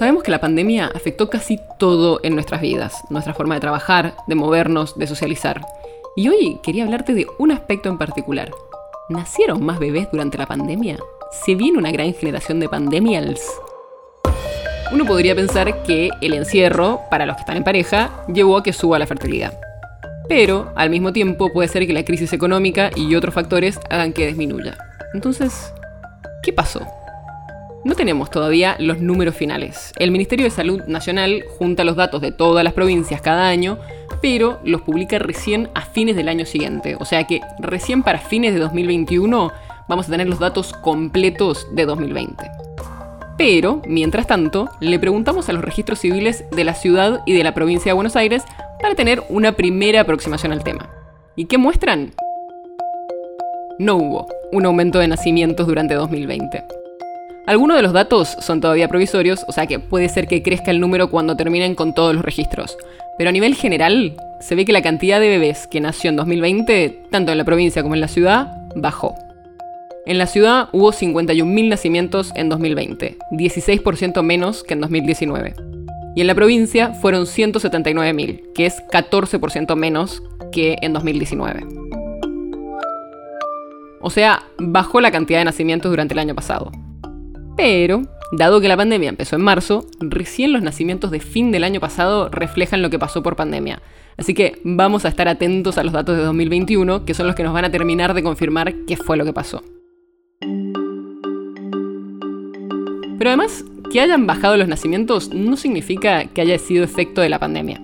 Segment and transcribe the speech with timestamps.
[0.00, 4.34] Sabemos que la pandemia afectó casi todo en nuestras vidas, nuestra forma de trabajar, de
[4.34, 5.60] movernos, de socializar.
[6.16, 8.50] Y hoy quería hablarte de un aspecto en particular.
[9.10, 10.98] ¿Nacieron más bebés durante la pandemia?
[11.44, 13.42] ¿Se viene una gran generación de pandemials?
[14.90, 18.72] Uno podría pensar que el encierro, para los que están en pareja, llevó a que
[18.72, 19.60] suba la fertilidad.
[20.30, 24.28] Pero, al mismo tiempo, puede ser que la crisis económica y otros factores hagan que
[24.28, 24.78] disminuya.
[25.12, 25.74] Entonces,
[26.42, 26.86] ¿qué pasó?
[27.82, 29.92] No tenemos todavía los números finales.
[29.98, 33.78] El Ministerio de Salud Nacional junta los datos de todas las provincias cada año,
[34.20, 36.96] pero los publica recién a fines del año siguiente.
[37.00, 39.50] O sea que recién para fines de 2021
[39.88, 42.50] vamos a tener los datos completos de 2020.
[43.38, 47.54] Pero, mientras tanto, le preguntamos a los registros civiles de la ciudad y de la
[47.54, 48.44] provincia de Buenos Aires
[48.82, 50.90] para tener una primera aproximación al tema.
[51.34, 52.12] ¿Y qué muestran?
[53.78, 56.79] No hubo un aumento de nacimientos durante 2020.
[57.50, 60.78] Algunos de los datos son todavía provisorios, o sea que puede ser que crezca el
[60.78, 62.78] número cuando terminen con todos los registros.
[63.18, 67.06] Pero a nivel general, se ve que la cantidad de bebés que nació en 2020,
[67.10, 69.16] tanto en la provincia como en la ciudad, bajó.
[70.06, 75.54] En la ciudad hubo 51.000 nacimientos en 2020, 16% menos que en 2019.
[76.14, 80.22] Y en la provincia fueron 179.000, que es 14% menos
[80.52, 81.66] que en 2019.
[84.00, 86.70] O sea, bajó la cantidad de nacimientos durante el año pasado.
[87.62, 91.78] Pero, dado que la pandemia empezó en marzo, recién los nacimientos de fin del año
[91.78, 93.82] pasado reflejan lo que pasó por pandemia.
[94.16, 97.42] Así que vamos a estar atentos a los datos de 2021, que son los que
[97.42, 99.62] nos van a terminar de confirmar qué fue lo que pasó.
[103.18, 103.62] Pero además,
[103.92, 107.78] que hayan bajado los nacimientos no significa que haya sido efecto de la pandemia.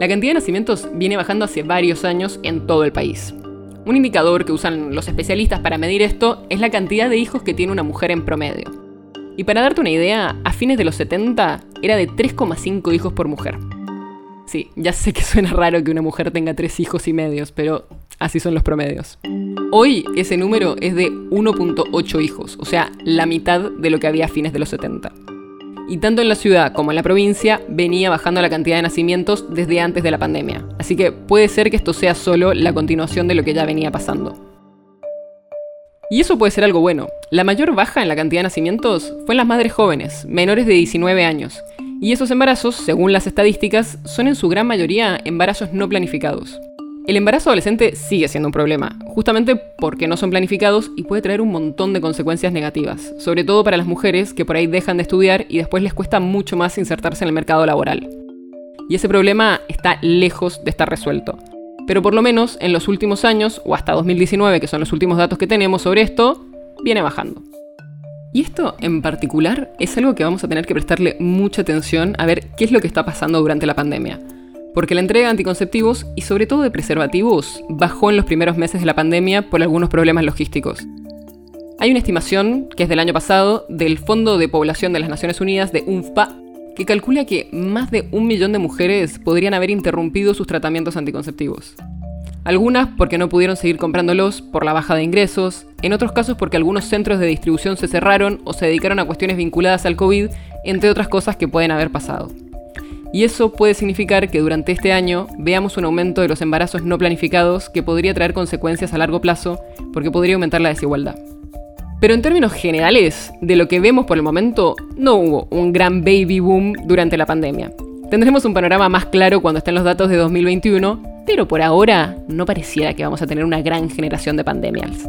[0.00, 3.34] La cantidad de nacimientos viene bajando hace varios años en todo el país.
[3.88, 7.54] Un indicador que usan los especialistas para medir esto es la cantidad de hijos que
[7.54, 8.70] tiene una mujer en promedio.
[9.34, 13.28] Y para darte una idea, a fines de los 70 era de 3,5 hijos por
[13.28, 13.56] mujer.
[14.44, 17.88] Sí, ya sé que suena raro que una mujer tenga 3 hijos y medios, pero
[18.18, 19.18] así son los promedios.
[19.72, 24.26] Hoy ese número es de 1.8 hijos, o sea, la mitad de lo que había
[24.26, 25.12] a fines de los 70
[25.88, 29.52] y tanto en la ciudad como en la provincia venía bajando la cantidad de nacimientos
[29.52, 30.64] desde antes de la pandemia.
[30.78, 33.90] Así que puede ser que esto sea solo la continuación de lo que ya venía
[33.90, 34.48] pasando.
[36.10, 37.08] Y eso puede ser algo bueno.
[37.30, 40.72] La mayor baja en la cantidad de nacimientos fue en las madres jóvenes, menores de
[40.72, 41.62] 19 años.
[42.00, 46.58] Y esos embarazos, según las estadísticas, son en su gran mayoría embarazos no planificados.
[47.08, 51.40] El embarazo adolescente sigue siendo un problema, justamente porque no son planificados y puede traer
[51.40, 55.04] un montón de consecuencias negativas, sobre todo para las mujeres que por ahí dejan de
[55.04, 58.10] estudiar y después les cuesta mucho más insertarse en el mercado laboral.
[58.90, 61.38] Y ese problema está lejos de estar resuelto.
[61.86, 65.16] Pero por lo menos en los últimos años, o hasta 2019, que son los últimos
[65.16, 66.44] datos que tenemos sobre esto,
[66.84, 67.42] viene bajando.
[68.34, 72.26] Y esto en particular es algo que vamos a tener que prestarle mucha atención a
[72.26, 74.20] ver qué es lo que está pasando durante la pandemia
[74.78, 78.78] porque la entrega de anticonceptivos y sobre todo de preservativos bajó en los primeros meses
[78.78, 80.86] de la pandemia por algunos problemas logísticos.
[81.80, 85.40] Hay una estimación, que es del año pasado, del Fondo de Población de las Naciones
[85.40, 86.36] Unidas, de UNFPA,
[86.76, 91.74] que calcula que más de un millón de mujeres podrían haber interrumpido sus tratamientos anticonceptivos.
[92.44, 96.56] Algunas porque no pudieron seguir comprándolos por la baja de ingresos, en otros casos porque
[96.56, 100.28] algunos centros de distribución se cerraron o se dedicaron a cuestiones vinculadas al COVID,
[100.62, 102.30] entre otras cosas que pueden haber pasado.
[103.12, 106.98] Y eso puede significar que durante este año veamos un aumento de los embarazos no
[106.98, 109.60] planificados que podría traer consecuencias a largo plazo
[109.92, 111.16] porque podría aumentar la desigualdad.
[112.00, 116.02] Pero en términos generales, de lo que vemos por el momento, no hubo un gran
[116.02, 117.72] baby boom durante la pandemia.
[118.10, 122.46] Tendremos un panorama más claro cuando estén los datos de 2021, pero por ahora no
[122.46, 125.08] pareciera que vamos a tener una gran generación de pandemias.